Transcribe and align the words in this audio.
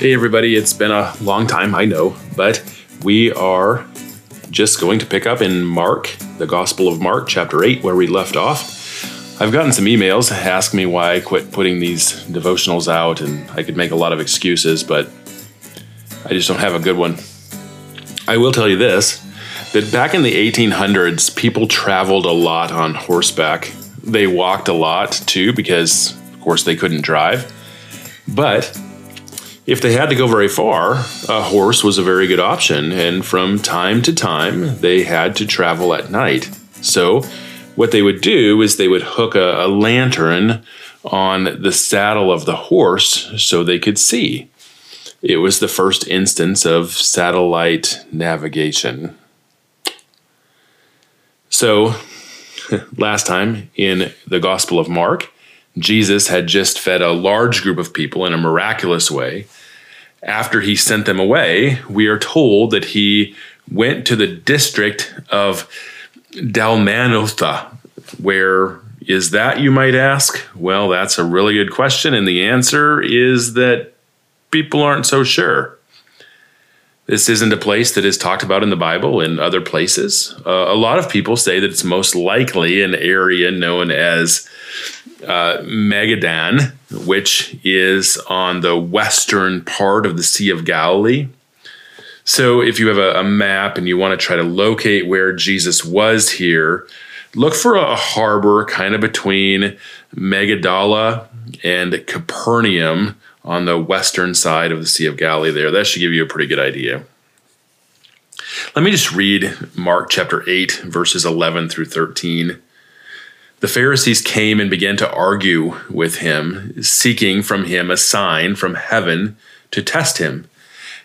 Hey, 0.00 0.14
everybody, 0.14 0.56
it's 0.56 0.72
been 0.72 0.92
a 0.92 1.12
long 1.20 1.46
time, 1.46 1.74
I 1.74 1.84
know, 1.84 2.16
but 2.34 2.64
we 3.02 3.32
are 3.32 3.86
just 4.50 4.80
going 4.80 4.98
to 4.98 5.04
pick 5.04 5.26
up 5.26 5.42
in 5.42 5.62
Mark, 5.62 6.16
the 6.38 6.46
Gospel 6.46 6.88
of 6.88 7.02
Mark, 7.02 7.28
chapter 7.28 7.62
8, 7.62 7.82
where 7.82 7.94
we 7.94 8.06
left 8.06 8.34
off. 8.34 9.42
I've 9.42 9.52
gotten 9.52 9.74
some 9.74 9.84
emails 9.84 10.32
ask 10.32 10.72
me 10.72 10.86
why 10.86 11.16
I 11.16 11.20
quit 11.20 11.52
putting 11.52 11.80
these 11.80 12.24
devotionals 12.28 12.90
out, 12.90 13.20
and 13.20 13.50
I 13.50 13.62
could 13.62 13.76
make 13.76 13.90
a 13.90 13.94
lot 13.94 14.14
of 14.14 14.20
excuses, 14.20 14.82
but 14.82 15.10
I 16.24 16.30
just 16.30 16.48
don't 16.48 16.60
have 16.60 16.74
a 16.74 16.80
good 16.80 16.96
one. 16.96 17.18
I 18.26 18.38
will 18.38 18.52
tell 18.52 18.70
you 18.70 18.78
this 18.78 19.22
that 19.74 19.92
back 19.92 20.14
in 20.14 20.22
the 20.22 20.50
1800s, 20.50 21.36
people 21.36 21.68
traveled 21.68 22.24
a 22.24 22.32
lot 22.32 22.72
on 22.72 22.94
horseback. 22.94 23.70
They 24.02 24.26
walked 24.26 24.68
a 24.68 24.72
lot 24.72 25.12
too, 25.12 25.52
because, 25.52 26.16
of 26.32 26.40
course, 26.40 26.64
they 26.64 26.74
couldn't 26.74 27.02
drive. 27.02 27.52
But 28.26 28.74
if 29.66 29.80
they 29.80 29.92
had 29.92 30.08
to 30.08 30.14
go 30.14 30.26
very 30.26 30.48
far, 30.48 30.94
a 31.28 31.42
horse 31.42 31.84
was 31.84 31.98
a 31.98 32.02
very 32.02 32.26
good 32.26 32.40
option, 32.40 32.92
and 32.92 33.24
from 33.24 33.58
time 33.58 34.02
to 34.02 34.14
time, 34.14 34.80
they 34.80 35.04
had 35.04 35.36
to 35.36 35.46
travel 35.46 35.94
at 35.94 36.10
night. 36.10 36.50
So, 36.80 37.22
what 37.76 37.92
they 37.92 38.02
would 38.02 38.20
do 38.20 38.60
is 38.62 38.76
they 38.76 38.88
would 38.88 39.02
hook 39.02 39.34
a, 39.34 39.64
a 39.64 39.68
lantern 39.68 40.64
on 41.04 41.62
the 41.62 41.72
saddle 41.72 42.32
of 42.32 42.44
the 42.44 42.56
horse 42.56 43.32
so 43.42 43.62
they 43.62 43.78
could 43.78 43.98
see. 43.98 44.50
It 45.22 45.36
was 45.36 45.58
the 45.58 45.68
first 45.68 46.06
instance 46.08 46.64
of 46.64 46.92
satellite 46.92 48.04
navigation. 48.10 49.16
So, 51.50 51.94
last 52.96 53.26
time 53.26 53.70
in 53.76 54.12
the 54.26 54.40
Gospel 54.40 54.78
of 54.78 54.88
Mark, 54.88 55.30
Jesus 55.80 56.28
had 56.28 56.46
just 56.46 56.78
fed 56.78 57.02
a 57.02 57.12
large 57.12 57.62
group 57.62 57.78
of 57.78 57.92
people 57.92 58.24
in 58.26 58.32
a 58.32 58.38
miraculous 58.38 59.10
way 59.10 59.46
after 60.22 60.60
he 60.60 60.76
sent 60.76 61.06
them 61.06 61.18
away, 61.18 61.80
we 61.88 62.06
are 62.06 62.18
told 62.18 62.70
that 62.72 62.86
he 62.86 63.34
went 63.70 64.06
to 64.06 64.16
the 64.16 64.26
district 64.26 65.14
of 65.30 65.68
Dalmanutha. 66.32 67.66
Where 68.20 68.80
is 69.06 69.30
that, 69.30 69.60
you 69.60 69.70
might 69.70 69.94
ask? 69.94 70.44
Well, 70.54 70.88
that's 70.88 71.18
a 71.18 71.24
really 71.24 71.54
good 71.54 71.72
question. 71.72 72.12
And 72.14 72.28
the 72.28 72.44
answer 72.44 73.00
is 73.00 73.54
that 73.54 73.92
people 74.50 74.82
aren't 74.82 75.06
so 75.06 75.24
sure. 75.24 75.78
This 77.06 77.28
isn't 77.28 77.52
a 77.52 77.56
place 77.56 77.94
that 77.94 78.04
is 78.04 78.16
talked 78.16 78.44
about 78.44 78.62
in 78.62 78.70
the 78.70 78.76
Bible 78.76 79.20
in 79.20 79.40
other 79.40 79.60
places. 79.60 80.34
Uh, 80.46 80.66
a 80.68 80.76
lot 80.76 80.98
of 80.98 81.08
people 81.08 81.36
say 81.36 81.58
that 81.58 81.70
it's 81.70 81.82
most 81.82 82.14
likely 82.14 82.82
an 82.82 82.94
area 82.94 83.50
known 83.50 83.90
as 83.90 84.48
uh, 85.22 85.58
Magadan, 85.62 86.72
which 87.06 87.56
is 87.64 88.16
on 88.28 88.60
the 88.60 88.76
western 88.76 89.64
part 89.64 90.06
of 90.06 90.16
the 90.16 90.22
Sea 90.22 90.50
of 90.50 90.64
Galilee. 90.64 91.28
So, 92.24 92.60
if 92.60 92.78
you 92.78 92.88
have 92.88 92.98
a, 92.98 93.18
a 93.18 93.24
map 93.24 93.76
and 93.76 93.88
you 93.88 93.96
want 93.96 94.18
to 94.18 94.24
try 94.24 94.36
to 94.36 94.42
locate 94.42 95.06
where 95.06 95.32
Jesus 95.32 95.84
was 95.84 96.30
here, 96.32 96.86
look 97.34 97.54
for 97.54 97.74
a 97.74 97.96
harbor 97.96 98.64
kind 98.66 98.94
of 98.94 99.00
between 99.00 99.76
Magdala 100.14 101.28
and 101.64 102.04
Capernaum 102.06 103.16
on 103.44 103.64
the 103.64 103.78
western 103.78 104.34
side 104.34 104.72
of 104.72 104.80
the 104.80 104.86
Sea 104.86 105.06
of 105.06 105.16
Galilee 105.16 105.50
there. 105.50 105.70
That 105.70 105.86
should 105.86 106.00
give 106.00 106.12
you 106.12 106.22
a 106.22 106.28
pretty 106.28 106.46
good 106.46 106.58
idea. 106.58 107.04
Let 108.74 108.84
me 108.84 108.90
just 108.90 109.12
read 109.12 109.56
Mark 109.76 110.10
chapter 110.10 110.48
8, 110.48 110.82
verses 110.84 111.24
11 111.24 111.68
through 111.68 111.86
13. 111.86 112.60
The 113.60 113.68
Pharisees 113.68 114.22
came 114.22 114.58
and 114.58 114.70
began 114.70 114.96
to 114.96 115.12
argue 115.12 115.76
with 115.90 116.16
him, 116.16 116.82
seeking 116.82 117.42
from 117.42 117.66
him 117.66 117.90
a 117.90 117.96
sign 117.96 118.56
from 118.56 118.74
heaven 118.74 119.36
to 119.70 119.82
test 119.82 120.16
him. 120.16 120.48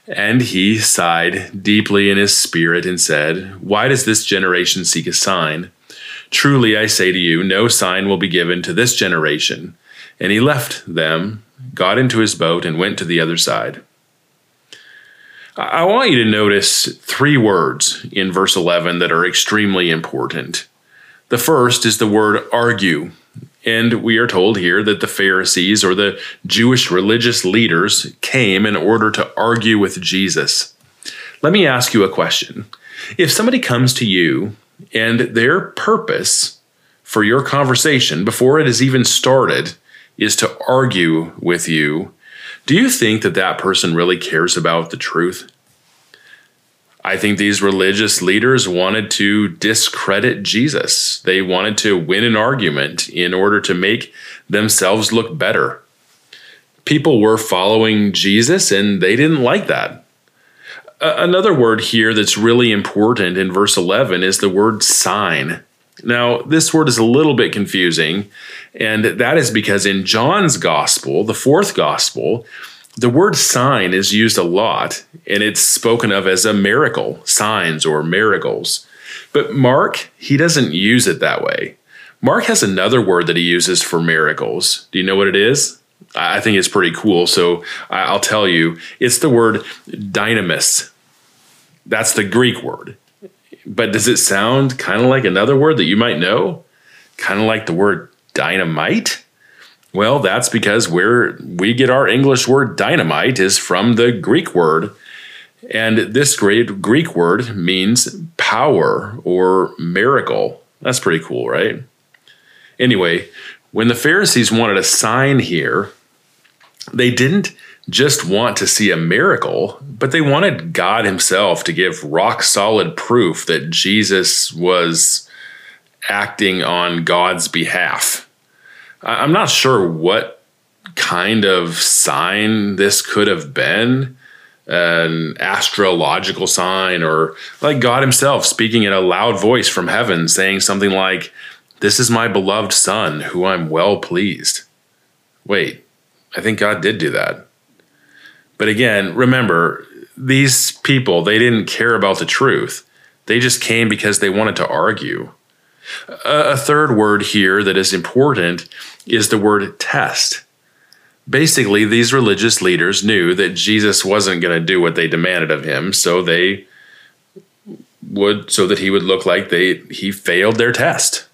And 0.07 0.41
he 0.41 0.77
sighed 0.77 1.61
deeply 1.61 2.09
in 2.09 2.17
his 2.17 2.37
spirit 2.37 2.85
and 2.85 2.99
said, 2.99 3.61
Why 3.61 3.89
does 3.89 4.05
this 4.05 4.25
generation 4.25 4.85
seek 4.85 5.05
a 5.05 5.13
sign? 5.13 5.71
Truly 6.29 6.77
I 6.77 6.85
say 6.85 7.11
to 7.11 7.19
you, 7.19 7.43
no 7.43 7.67
sign 7.67 8.07
will 8.07 8.17
be 8.17 8.29
given 8.29 8.61
to 8.63 8.73
this 8.73 8.95
generation. 8.95 9.75
And 10.19 10.31
he 10.31 10.39
left 10.39 10.83
them, 10.87 11.43
got 11.73 11.97
into 11.97 12.19
his 12.19 12.35
boat, 12.35 12.65
and 12.65 12.79
went 12.79 12.97
to 12.99 13.05
the 13.05 13.19
other 13.19 13.37
side. 13.37 13.81
I 15.57 15.83
want 15.83 16.11
you 16.11 16.23
to 16.23 16.29
notice 16.29 16.95
three 16.97 17.37
words 17.37 18.05
in 18.11 18.31
verse 18.31 18.55
11 18.55 18.99
that 18.99 19.11
are 19.11 19.25
extremely 19.25 19.89
important. 19.89 20.67
The 21.35 21.41
first 21.43 21.85
is 21.85 21.97
the 21.97 22.07
word 22.07 22.47
argue. 22.53 23.11
And 23.65 24.01
we 24.01 24.17
are 24.19 24.25
told 24.25 24.57
here 24.57 24.81
that 24.83 25.01
the 25.01 25.05
Pharisees 25.05 25.83
or 25.83 25.93
the 25.93 26.17
Jewish 26.45 26.89
religious 26.89 27.43
leaders 27.43 28.15
came 28.21 28.65
in 28.65 28.77
order 28.77 29.11
to 29.11 29.29
argue 29.37 29.77
with 29.77 29.99
Jesus. 29.99 30.73
Let 31.41 31.51
me 31.51 31.67
ask 31.67 31.93
you 31.93 32.05
a 32.05 32.09
question. 32.09 32.67
If 33.17 33.33
somebody 33.33 33.59
comes 33.59 33.93
to 33.95 34.05
you 34.05 34.55
and 34.93 35.19
their 35.19 35.59
purpose 35.59 36.61
for 37.03 37.21
your 37.21 37.43
conversation 37.43 38.23
before 38.23 38.57
it 38.61 38.65
has 38.65 38.81
even 38.81 39.03
started 39.03 39.73
is 40.17 40.37
to 40.37 40.57
argue 40.69 41.33
with 41.39 41.67
you, 41.67 42.13
do 42.65 42.75
you 42.75 42.89
think 42.89 43.23
that 43.23 43.33
that 43.33 43.57
person 43.57 43.93
really 43.93 44.17
cares 44.17 44.55
about 44.55 44.89
the 44.89 44.95
truth? 44.95 45.51
I 47.05 47.17
think 47.17 47.37
these 47.37 47.61
religious 47.61 48.23
leaders 48.23 48.67
wanted 48.67 49.11
to 49.11 49.49
discredit 49.49 50.41
Jesus. 50.41 51.19
They 51.19 51.39
wanted 51.39 51.77
to 51.79 51.95
win 51.95 52.23
an 52.23 52.35
argument 52.35 53.07
in 53.09 53.31
order 53.31 53.61
to 53.61 53.75
make 53.75 54.11
themselves 54.49 55.13
look 55.13 55.37
better. 55.37 55.83
People 56.83 57.21
were 57.21 57.37
following 57.37 58.11
Jesus 58.11 58.71
and 58.71 59.03
they 59.03 59.15
didn't 59.15 59.43
like 59.43 59.67
that. 59.67 60.03
another 60.99 61.53
word 61.53 61.81
here 61.81 62.11
that's 62.11 62.39
really 62.39 62.71
important 62.71 63.37
in 63.37 63.51
verse 63.51 63.77
11 63.77 64.23
is 64.23 64.39
the 64.39 64.49
word 64.49 64.81
sign. 64.81 65.63
Now, 66.03 66.41
this 66.41 66.73
word 66.73 66.89
is 66.89 66.97
a 66.97 67.03
little 67.03 67.35
bit 67.35 67.53
confusing, 67.53 68.29
and 68.73 69.05
that 69.05 69.37
is 69.37 69.51
because 69.51 69.85
in 69.85 70.05
John's 70.05 70.57
gospel, 70.57 71.23
the 71.23 71.33
fourth 71.35 71.75
gospel, 71.75 72.45
the 72.97 73.09
word 73.09 73.35
sign 73.35 73.93
is 73.93 74.13
used 74.13 74.37
a 74.37 74.43
lot, 74.43 75.05
and 75.27 75.43
it's 75.43 75.59
spoken 75.59 76.11
of 76.11 76.27
as 76.27 76.45
a 76.45 76.53
miracle, 76.53 77.19
signs 77.25 77.85
or 77.85 78.03
miracles. 78.03 78.87
But 79.33 79.53
Mark, 79.53 80.09
he 80.17 80.37
doesn't 80.37 80.73
use 80.73 81.07
it 81.07 81.19
that 81.19 81.43
way. 81.43 81.75
Mark 82.21 82.45
has 82.45 82.63
another 82.63 83.01
word 83.01 83.27
that 83.27 83.35
he 83.35 83.43
uses 83.43 83.83
for 83.83 84.01
miracles. 84.01 84.87
Do 84.91 84.99
you 84.99 85.05
know 85.05 85.15
what 85.15 85.27
it 85.27 85.35
is? 85.35 85.81
I 86.15 86.39
think 86.39 86.57
it's 86.57 86.67
pretty 86.67 86.95
cool. 86.95 87.27
So 87.27 87.63
I'll 87.89 88.19
tell 88.19 88.47
you 88.47 88.77
it's 88.99 89.19
the 89.19 89.29
word 89.29 89.61
dynamis. 89.87 90.91
That's 91.85 92.13
the 92.13 92.23
Greek 92.23 92.63
word. 92.63 92.97
But 93.65 93.91
does 93.91 94.07
it 94.07 94.17
sound 94.17 94.79
kind 94.79 95.01
of 95.01 95.07
like 95.07 95.25
another 95.25 95.57
word 95.57 95.77
that 95.77 95.85
you 95.85 95.97
might 95.97 96.19
know? 96.19 96.63
Kind 97.17 97.39
of 97.39 97.45
like 97.45 97.65
the 97.65 97.73
word 97.73 98.09
dynamite? 98.33 99.24
Well, 99.95 100.19
that's 100.19 100.49
because 100.49 100.89
where 100.89 101.37
we 101.41 101.73
get 101.73 101.89
our 101.89 102.05
English 102.05 102.49
word 102.49 102.75
dynamite 102.75 103.39
is 103.39 103.57
from 103.57 103.93
the 103.93 104.11
Greek 104.11 104.53
word. 104.53 104.93
And 105.71 105.97
this 105.97 106.35
great 106.35 106.81
Greek 106.81 107.15
word 107.15 107.55
means 107.55 108.13
power 108.35 109.17
or 109.23 109.73
miracle. 109.79 110.61
That's 110.81 110.99
pretty 110.99 111.23
cool, 111.23 111.47
right? 111.47 111.81
Anyway, 112.77 113.29
when 113.71 113.87
the 113.87 113.95
Pharisees 113.95 114.51
wanted 114.51 114.75
a 114.75 114.83
sign 114.83 115.39
here, 115.39 115.91
they 116.93 117.09
didn't 117.09 117.55
just 117.89 118.25
want 118.25 118.57
to 118.57 118.67
see 118.67 118.91
a 118.91 118.97
miracle, 118.97 119.79
but 119.81 120.11
they 120.11 120.21
wanted 120.21 120.73
God 120.73 121.05
Himself 121.05 121.63
to 121.63 121.73
give 121.73 122.03
rock 122.03 122.43
solid 122.43 122.97
proof 122.97 123.45
that 123.45 123.69
Jesus 123.69 124.51
was 124.51 125.29
acting 126.09 126.63
on 126.63 127.05
God's 127.05 127.47
behalf. 127.47 128.24
I'm 129.05 129.31
not 129.31 129.49
sure 129.49 129.87
what 129.87 130.41
kind 130.95 131.45
of 131.45 131.75
sign 131.75 132.75
this 132.75 133.01
could 133.01 133.27
have 133.27 133.53
been 133.53 134.17
an 134.67 135.37
astrological 135.39 136.47
sign 136.47 137.03
or 137.03 137.35
like 137.61 137.79
God 137.79 138.01
Himself 138.01 138.45
speaking 138.45 138.83
in 138.83 138.93
a 138.93 138.99
loud 138.99 139.39
voice 139.39 139.69
from 139.69 139.87
heaven 139.87 140.27
saying 140.27 140.61
something 140.61 140.89
like, 140.89 141.31
This 141.81 141.99
is 141.99 142.09
my 142.09 142.27
beloved 142.27 142.73
Son, 142.73 143.21
who 143.21 143.45
I'm 143.45 143.69
well 143.69 143.99
pleased. 143.99 144.63
Wait, 145.45 145.85
I 146.35 146.41
think 146.41 146.57
God 146.57 146.81
did 146.81 146.97
do 146.97 147.11
that. 147.11 147.45
But 148.57 148.69
again, 148.69 149.13
remember, 149.13 149.85
these 150.17 150.71
people, 150.79 151.23
they 151.23 151.37
didn't 151.37 151.65
care 151.65 151.93
about 151.93 152.19
the 152.19 152.25
truth. 152.25 152.89
They 153.27 153.39
just 153.39 153.61
came 153.61 153.89
because 153.89 154.19
they 154.19 154.29
wanted 154.29 154.55
to 154.57 154.67
argue. 154.67 155.31
A 156.23 156.57
third 156.57 156.95
word 156.95 157.23
here 157.23 157.63
that 157.63 157.77
is 157.77 157.93
important 157.93 158.67
is 159.05 159.29
the 159.29 159.37
word 159.37 159.79
test. 159.79 160.43
Basically, 161.29 161.85
these 161.85 162.13
religious 162.13 162.61
leaders 162.61 163.03
knew 163.03 163.33
that 163.33 163.55
Jesus 163.55 164.05
wasn't 164.05 164.41
going 164.41 164.59
to 164.59 164.65
do 164.65 164.79
what 164.79 164.95
they 164.95 165.07
demanded 165.07 165.51
of 165.51 165.63
him, 165.63 165.93
so 165.93 166.21
they 166.21 166.65
would 168.07 168.51
so 168.51 168.67
that 168.67 168.79
he 168.79 168.89
would 168.89 169.03
look 169.03 169.25
like 169.25 169.49
they 169.49 169.77
he 169.89 170.11
failed 170.11 170.57
their 170.57 170.71
test. 170.71 171.27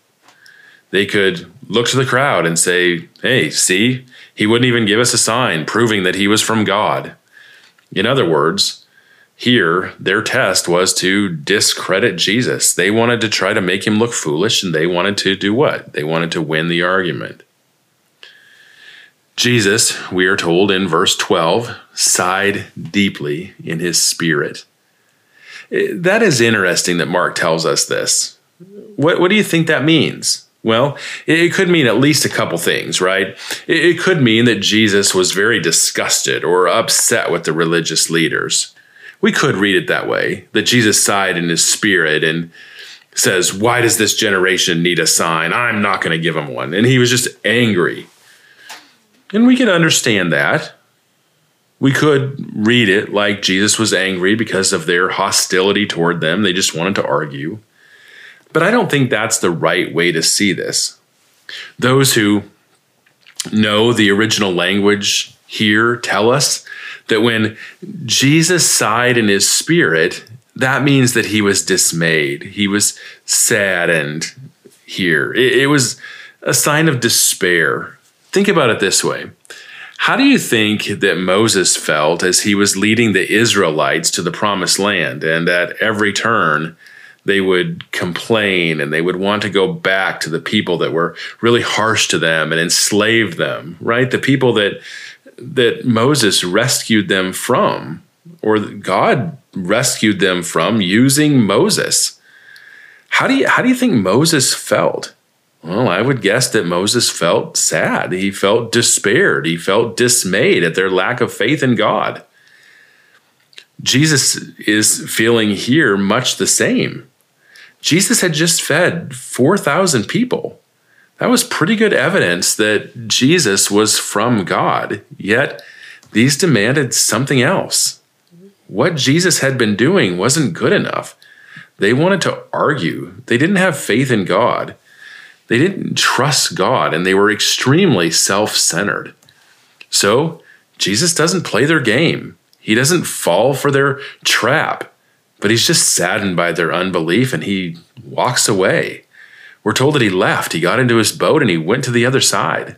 They 0.92 1.06
could 1.06 1.52
look 1.68 1.88
to 1.90 1.98
the 1.98 2.06
crowd 2.06 2.46
and 2.46 2.58
say, 2.58 3.08
"Hey, 3.22 3.50
see, 3.50 4.06
he 4.34 4.48
wouldn't 4.48 4.68
even 4.68 4.86
give 4.86 5.00
us 5.00 5.14
a 5.14 5.18
sign 5.18 5.66
proving 5.66 6.04
that 6.04 6.16
he 6.16 6.28
was 6.28 6.42
from 6.42 6.64
God." 6.64 7.14
In 7.94 8.06
other 8.06 8.26
words, 8.26 8.81
here, 9.42 9.94
their 10.00 10.22
test 10.22 10.68
was 10.68 10.94
to 10.94 11.28
discredit 11.28 12.16
Jesus. 12.16 12.76
They 12.76 12.92
wanted 12.92 13.22
to 13.22 13.28
try 13.28 13.54
to 13.54 13.60
make 13.60 13.88
him 13.88 13.98
look 13.98 14.14
foolish, 14.14 14.62
and 14.62 14.72
they 14.72 14.86
wanted 14.86 15.18
to 15.18 15.36
do 15.36 15.52
what? 15.52 15.94
They 15.94 16.04
wanted 16.04 16.32
to 16.34 16.44
win 16.44 16.68
the 16.68 16.84
argument. 16.84 17.42
Jesus, 19.36 20.12
we 20.12 20.28
are 20.28 20.38
told 20.38 20.70
in 20.70 20.88
verse 20.88 21.18
12, 21.18 21.76
sighed 21.96 22.68
deeply 22.80 23.56
in 23.64 23.80
his 23.80 24.00
spirit. 24.00 24.64
Eh, 25.72 25.88
that 25.92 26.22
is 26.22 26.40
interesting 26.40 27.00
that 27.00 27.08
Mark 27.08 27.34
tells 27.34 27.66
us 27.66 27.88
this. 27.88 28.38
What, 28.96 29.20
what 29.20 29.30
do 29.30 29.36
you 29.36 29.44
think 29.44 29.66
that 29.66 29.84
means? 29.84 30.46
Well, 30.62 31.00
it 31.26 31.52
could 31.52 31.68
mean 31.68 31.88
at 31.88 31.98
least 31.98 32.26
a 32.26 32.30
couple 32.30 32.60
things, 32.60 33.02
right? 33.02 33.36
It 33.66 34.00
could 34.00 34.22
mean 34.22 34.46
that 34.46 34.60
Jesus 34.60 35.16
was 35.16 35.32
very 35.32 35.60
disgusted 35.60 36.44
or 36.44 36.68
upset 36.68 37.32
with 37.32 37.46
the 37.46 37.54
religious 37.54 38.12
leaders. 38.12 38.76
We 39.22 39.32
could 39.32 39.56
read 39.56 39.76
it 39.76 39.88
that 39.88 40.08
way 40.08 40.48
that 40.52 40.64
Jesus 40.64 41.04
sighed 41.04 41.38
in 41.38 41.50
his 41.50 41.64
spirit 41.64 42.24
and 42.24 42.52
says, 43.16 43.54
Why 43.54 43.82
does 43.82 43.98
this 43.98 44.16
generation 44.16 44.84
need 44.84 45.00
a 45.00 45.08
sign? 45.08 45.54
I'm 45.54 45.82
not 45.82 46.02
going 46.02 46.18
to 46.18 46.22
give 46.22 46.36
them 46.36 46.54
one. 46.54 46.74
And 46.74 46.86
he 46.86 46.98
was 46.98 47.10
just 47.10 47.28
angry. 47.46 48.08
And 49.34 49.46
we 49.46 49.56
can 49.56 49.70
understand 49.70 50.34
that. 50.34 50.74
We 51.80 51.92
could 51.92 52.68
read 52.68 52.90
it 52.90 53.12
like 53.12 53.42
Jesus 53.42 53.80
was 53.80 53.94
angry 53.94 54.36
because 54.36 54.72
of 54.72 54.86
their 54.86 55.10
hostility 55.10 55.88
toward 55.88 56.22
them. 56.22 56.44
They 56.44 56.54
just 56.54 56.76
wanted 56.76 56.96
to 56.96 57.08
argue. 57.08 57.60
But 58.54 58.64
I 58.64 58.72
don't 58.72 58.92
think 58.92 59.10
that's 59.10 59.40
the 59.40 59.50
right 59.50 59.94
way 59.94 60.12
to 60.12 60.22
see 60.22 60.54
this. 60.54 61.00
Those 61.80 62.14
who 62.14 62.44
know 63.52 63.94
the 63.94 64.12
original 64.12 64.52
language 64.52 65.36
here 65.48 65.98
tell 65.98 66.30
us 66.30 66.66
that 67.12 67.22
when 67.22 67.58
Jesus 68.06 68.68
sighed 68.68 69.18
in 69.18 69.28
his 69.28 69.48
spirit, 69.48 70.24
that 70.56 70.82
means 70.82 71.14
that 71.14 71.28
he 71.28 71.42
was 71.42 71.64
dismayed. 71.64 72.42
He 72.44 72.68
was 72.68 72.98
saddened 73.26 74.34
here. 74.86 75.34
It, 75.34 75.54
it 75.64 75.68
was 75.68 76.00
a 76.42 76.54
sign 76.54 76.88
of 76.88 77.00
despair. 77.00 78.00
Think 78.32 78.48
about 78.48 78.70
it 78.70 78.80
this 78.80 79.04
way 79.04 79.30
How 79.98 80.16
do 80.16 80.24
you 80.24 80.40
think 80.40 80.86
that 80.86 81.18
Moses 81.18 81.76
felt 81.76 82.24
as 82.24 82.42
he 82.42 82.56
was 82.56 82.78
leading 82.78 83.14
the 83.14 83.32
Israelites 83.32 84.10
to 84.12 84.22
the 84.22 84.32
promised 84.32 84.80
land? 84.80 85.24
And 85.24 85.48
at 85.50 85.76
every 85.82 86.14
turn, 86.14 86.78
they 87.26 87.42
would 87.42 87.92
complain 87.92 88.80
and 88.80 88.92
they 88.92 89.02
would 89.02 89.18
want 89.18 89.42
to 89.44 89.50
go 89.50 89.72
back 89.72 90.20
to 90.22 90.30
the 90.30 90.40
people 90.40 90.78
that 90.80 90.92
were 90.92 91.16
really 91.42 91.62
harsh 91.62 92.08
to 92.08 92.18
them 92.18 92.52
and 92.52 92.60
enslaved 92.60 93.38
them, 93.38 93.78
right? 93.80 94.10
The 94.10 94.18
people 94.18 94.54
that 94.54 94.82
that 95.42 95.86
Moses 95.86 96.44
rescued 96.44 97.08
them 97.08 97.34
from, 97.34 98.04
or 98.42 98.60
God 98.60 99.38
rescued 99.54 100.20
them 100.20 100.44
from 100.44 100.82
using 100.82 101.42
Moses. 101.42 102.20
How 103.10 103.28
do 103.28 103.36
you 103.36 103.48
how 103.48 103.62
do 103.62 103.70
you 103.70 103.76
think 103.76 103.94
Moses 103.94 104.54
felt? 104.54 105.14
Well, 105.64 105.88
I 105.88 106.02
would 106.02 106.22
guess 106.22 106.50
that 106.52 106.66
Moses 106.66 107.10
felt 107.10 107.56
sad. 107.56 108.14
He 108.14 108.32
felt 108.32 108.72
despaired. 108.72 109.46
He 109.46 109.58
felt 109.58 109.96
dismayed 109.96 110.64
at 110.64 110.74
their 110.74 110.90
lack 110.90 111.22
of 111.22 111.32
faith 111.32 111.62
in 111.62 111.76
God. 111.76 112.24
Jesus 113.84 114.36
is 114.60 115.08
feeling 115.10 115.52
here 115.52 115.98
much 115.98 116.38
the 116.38 116.48
same. 116.48 117.08
Jesus 117.80 118.22
had 118.22 118.34
just 118.34 118.62
fed 118.62 119.16
4,000 119.16 120.08
people. 120.08 120.61
That 121.22 121.30
was 121.30 121.44
pretty 121.44 121.76
good 121.76 121.94
evidence 121.94 122.56
that 122.56 123.08
Jesus 123.08 123.70
was 123.70 124.00
from 124.00 124.44
God, 124.44 125.04
yet 125.20 125.62
these 126.14 126.36
demanded 126.36 126.96
something 126.96 127.44
else. 127.44 128.02
What 128.66 128.96
Jesus 128.96 129.38
had 129.38 129.56
been 129.56 129.76
doing 129.76 130.18
wasn't 130.18 130.56
good 130.56 130.74
enough. 130.74 131.16
They 131.78 131.94
wanted 131.94 132.22
to 132.22 132.42
argue. 132.52 133.22
They 133.28 133.38
didn't 133.38 133.58
have 133.58 133.78
faith 133.78 134.10
in 134.10 134.26
God. 134.26 134.74
They 135.46 135.60
didn't 135.60 135.96
trust 135.96 136.56
God, 136.56 136.92
and 136.92 137.06
they 137.06 137.14
were 137.14 137.30
extremely 137.30 138.10
self 138.10 138.56
centered. 138.56 139.14
So, 139.92 140.42
Jesus 140.80 141.14
doesn't 141.14 141.46
play 141.46 141.66
their 141.66 141.82
game. 141.82 142.36
He 142.60 142.74
doesn't 142.74 143.04
fall 143.04 143.54
for 143.54 143.70
their 143.70 144.00
trap, 144.26 144.92
but 145.40 145.52
he's 145.52 145.68
just 145.68 145.94
saddened 145.96 146.36
by 146.36 146.52
their 146.52 146.74
unbelief 146.74 147.32
and 147.32 147.44
he 147.44 147.78
walks 148.04 148.50
away. 148.50 149.01
We're 149.64 149.74
told 149.74 149.96
that 149.96 150.02
he 150.02 150.10
left. 150.10 150.54
He 150.54 150.60
got 150.60 150.80
into 150.80 150.98
his 150.98 151.12
boat 151.12 151.42
and 151.42 151.50
he 151.50 151.58
went 151.58 151.84
to 151.84 151.92
the 151.92 152.06
other 152.06 152.22
side. 152.22 152.78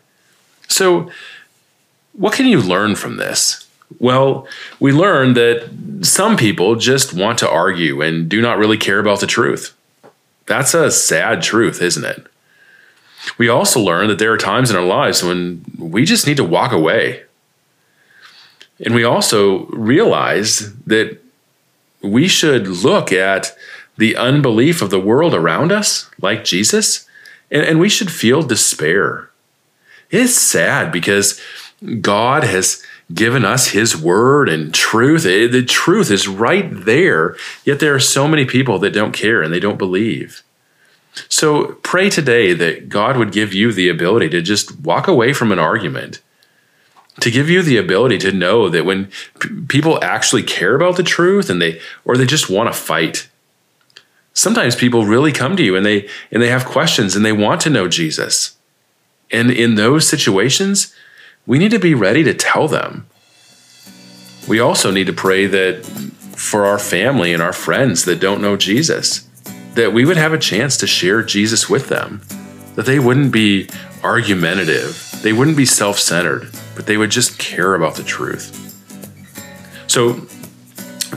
So, 0.67 1.09
what 2.13 2.33
can 2.33 2.45
you 2.45 2.61
learn 2.61 2.95
from 2.95 3.17
this? 3.17 3.67
Well, 3.99 4.47
we 4.79 4.91
learn 4.91 5.33
that 5.33 5.69
some 6.01 6.35
people 6.35 6.75
just 6.75 7.13
want 7.13 7.39
to 7.39 7.49
argue 7.49 8.01
and 8.01 8.27
do 8.27 8.41
not 8.41 8.57
really 8.57 8.77
care 8.77 8.99
about 8.99 9.19
the 9.19 9.27
truth. 9.27 9.75
That's 10.45 10.73
a 10.73 10.91
sad 10.91 11.41
truth, 11.41 11.81
isn't 11.81 12.03
it? 12.03 12.27
We 13.37 13.47
also 13.47 13.79
learn 13.79 14.07
that 14.09 14.19
there 14.19 14.33
are 14.33 14.37
times 14.37 14.69
in 14.69 14.75
our 14.75 14.85
lives 14.85 15.23
when 15.23 15.63
we 15.77 16.05
just 16.05 16.27
need 16.27 16.37
to 16.37 16.43
walk 16.43 16.71
away. 16.71 17.23
And 18.83 18.93
we 18.93 19.03
also 19.03 19.65
realize 19.67 20.73
that 20.83 21.19
we 22.01 22.27
should 22.27 22.67
look 22.67 23.13
at 23.13 23.55
the 23.97 24.15
unbelief 24.15 24.81
of 24.81 24.89
the 24.89 24.99
world 24.99 25.33
around 25.33 25.71
us, 25.71 26.09
like 26.21 26.43
Jesus, 26.43 27.07
and, 27.51 27.63
and 27.63 27.79
we 27.79 27.89
should 27.89 28.11
feel 28.11 28.41
despair. 28.41 29.29
It's 30.09 30.35
sad 30.35 30.91
because 30.91 31.41
God 32.01 32.43
has 32.43 32.83
given 33.13 33.45
us 33.45 33.69
his 33.69 33.95
word 33.95 34.49
and 34.49 34.73
truth. 34.73 35.25
Eh, 35.25 35.47
the 35.47 35.63
truth 35.63 36.09
is 36.09 36.27
right 36.27 36.69
there, 36.71 37.35
yet 37.65 37.79
there 37.79 37.93
are 37.93 37.99
so 37.99 38.27
many 38.27 38.45
people 38.45 38.79
that 38.79 38.93
don't 38.93 39.13
care 39.13 39.41
and 39.41 39.53
they 39.53 39.59
don't 39.59 39.77
believe. 39.77 40.43
So 41.29 41.73
pray 41.83 42.09
today 42.09 42.53
that 42.53 42.89
God 42.89 43.17
would 43.17 43.31
give 43.31 43.53
you 43.53 43.71
the 43.71 43.89
ability 43.89 44.29
to 44.29 44.41
just 44.41 44.79
walk 44.79 45.07
away 45.07 45.33
from 45.33 45.51
an 45.51 45.59
argument, 45.59 46.21
to 47.19 47.29
give 47.29 47.49
you 47.49 47.61
the 47.61 47.77
ability 47.77 48.17
to 48.19 48.31
know 48.31 48.69
that 48.69 48.85
when 48.85 49.11
p- 49.39 49.61
people 49.67 50.03
actually 50.03 50.41
care 50.41 50.73
about 50.73 50.97
the 50.97 51.03
truth 51.03 51.49
and 51.49 51.61
they 51.61 51.79
or 52.05 52.17
they 52.17 52.25
just 52.25 52.49
want 52.49 52.71
to 52.71 52.79
fight, 52.79 53.29
sometimes 54.33 54.75
people 54.75 55.05
really 55.05 55.31
come 55.31 55.55
to 55.55 55.63
you 55.63 55.75
and 55.75 55.85
they 55.85 56.07
and 56.31 56.41
they 56.41 56.49
have 56.49 56.65
questions 56.65 57.15
and 57.15 57.25
they 57.25 57.31
want 57.31 57.61
to 57.61 57.69
know 57.69 57.87
Jesus. 57.87 58.57
And 59.31 59.49
in 59.49 59.75
those 59.75 60.07
situations, 60.07 60.93
we 61.45 61.57
need 61.57 61.71
to 61.71 61.79
be 61.79 61.93
ready 61.93 62.23
to 62.23 62.33
tell 62.33 62.67
them. 62.67 63.07
We 64.47 64.59
also 64.59 64.91
need 64.91 65.07
to 65.07 65.13
pray 65.13 65.47
that 65.47 65.85
for 66.35 66.65
our 66.65 66.79
family 66.79 67.33
and 67.33 67.41
our 67.41 67.53
friends 67.53 68.05
that 68.05 68.19
don't 68.19 68.41
know 68.41 68.57
Jesus, 68.57 69.27
that 69.75 69.93
we 69.93 70.05
would 70.05 70.17
have 70.17 70.33
a 70.33 70.37
chance 70.37 70.77
to 70.77 70.87
share 70.87 71.23
Jesus 71.23 71.69
with 71.69 71.87
them, 71.87 72.21
that 72.75 72.85
they 72.85 72.99
wouldn't 72.99 73.31
be 73.31 73.69
argumentative, 74.03 75.19
they 75.23 75.33
wouldn't 75.33 75.57
be 75.57 75.65
self 75.65 75.97
centered, 75.99 76.51
but 76.75 76.85
they 76.85 76.97
would 76.97 77.11
just 77.11 77.39
care 77.39 77.75
about 77.75 77.95
the 77.95 78.03
truth. 78.03 78.59
So, 79.87 80.27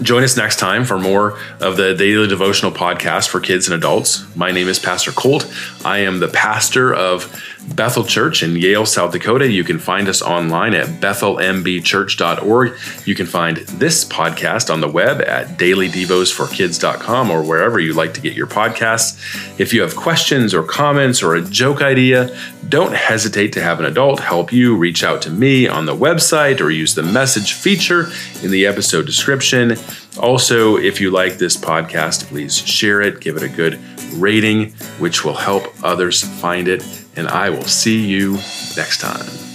Join 0.03 0.23
us 0.25 0.37
next 0.37 0.59
time 0.59 0.85
for 0.85 0.99
more 0.99 1.39
of 1.61 1.77
the 1.77 1.95
daily 1.95 2.27
devotional 2.27 2.71
podcast 2.71 3.29
for 3.29 3.41
kids 3.41 3.67
and 3.67 3.75
adults. 3.75 4.25
My 4.37 4.51
name 4.51 4.69
is 4.69 4.79
Pastor 4.79 5.11
Colt. 5.11 5.51
I 5.85 5.99
am 5.99 6.21
the 6.21 6.29
pastor 6.29 6.95
of 6.95 7.43
Bethel 7.75 8.05
Church 8.05 8.43
in 8.43 8.57
Yale, 8.57 8.87
South 8.87 9.13
Dakota. 9.13 9.51
You 9.51 9.65
can 9.65 9.79
find 9.79 10.09
us 10.09 10.23
online 10.23 10.75
at 10.75 10.87
bethelmbchurch.org. 11.01 12.79
You 13.07 13.15
can 13.15 13.27
find 13.27 13.57
this 13.57 14.05
podcast 14.05 14.73
on 14.73 14.81
the 14.81 14.89
web 14.89 15.21
at 15.23 15.59
dailydevosforkids.com 15.59 17.31
or 17.31 17.43
wherever 17.43 17.81
you 17.81 17.93
like 17.93 18.15
to 18.15 18.21
get 18.21 18.35
your 18.35 18.47
podcasts. 18.47 19.19
If 19.59 19.73
you 19.73 19.83
have 19.83 19.97
questions 19.97 20.55
or 20.55 20.63
comments 20.63 21.23
or 21.23 21.35
a 21.35 21.43
joke 21.43 21.83
idea, 21.83 22.37
don't 22.69 22.95
hesitate 22.95 23.53
to 23.55 23.63
have 23.63 23.81
an 23.81 23.87
adult 23.87 24.21
help 24.21 24.53
you. 24.53 24.77
Reach 24.77 25.03
out 25.03 25.23
to 25.23 25.31
me 25.31 25.67
on 25.67 25.87
the 25.87 25.97
website 25.97 26.61
or 26.61 26.71
use 26.71 26.95
the 26.95 27.03
message 27.03 27.55
feature 27.55 28.11
in 28.43 28.51
the 28.51 28.67
episode 28.67 29.07
description. 29.07 29.77
Also, 30.19 30.77
if 30.77 31.01
you 31.01 31.11
like 31.11 31.39
this 31.39 31.57
podcast, 31.57 32.25
please 32.25 32.57
share 32.57 33.01
it, 33.01 33.21
give 33.21 33.37
it 33.37 33.43
a 33.43 33.49
good 33.49 33.79
rating, 34.15 34.73
which 34.99 35.25
will 35.25 35.35
help 35.35 35.65
others 35.83 36.23
find 36.41 36.69
it 36.69 36.83
and 37.17 37.29
I 37.29 37.51
will 37.51 37.65
see 37.65 38.07
you 38.07 38.33
next 38.77 39.01
time. 39.01 39.46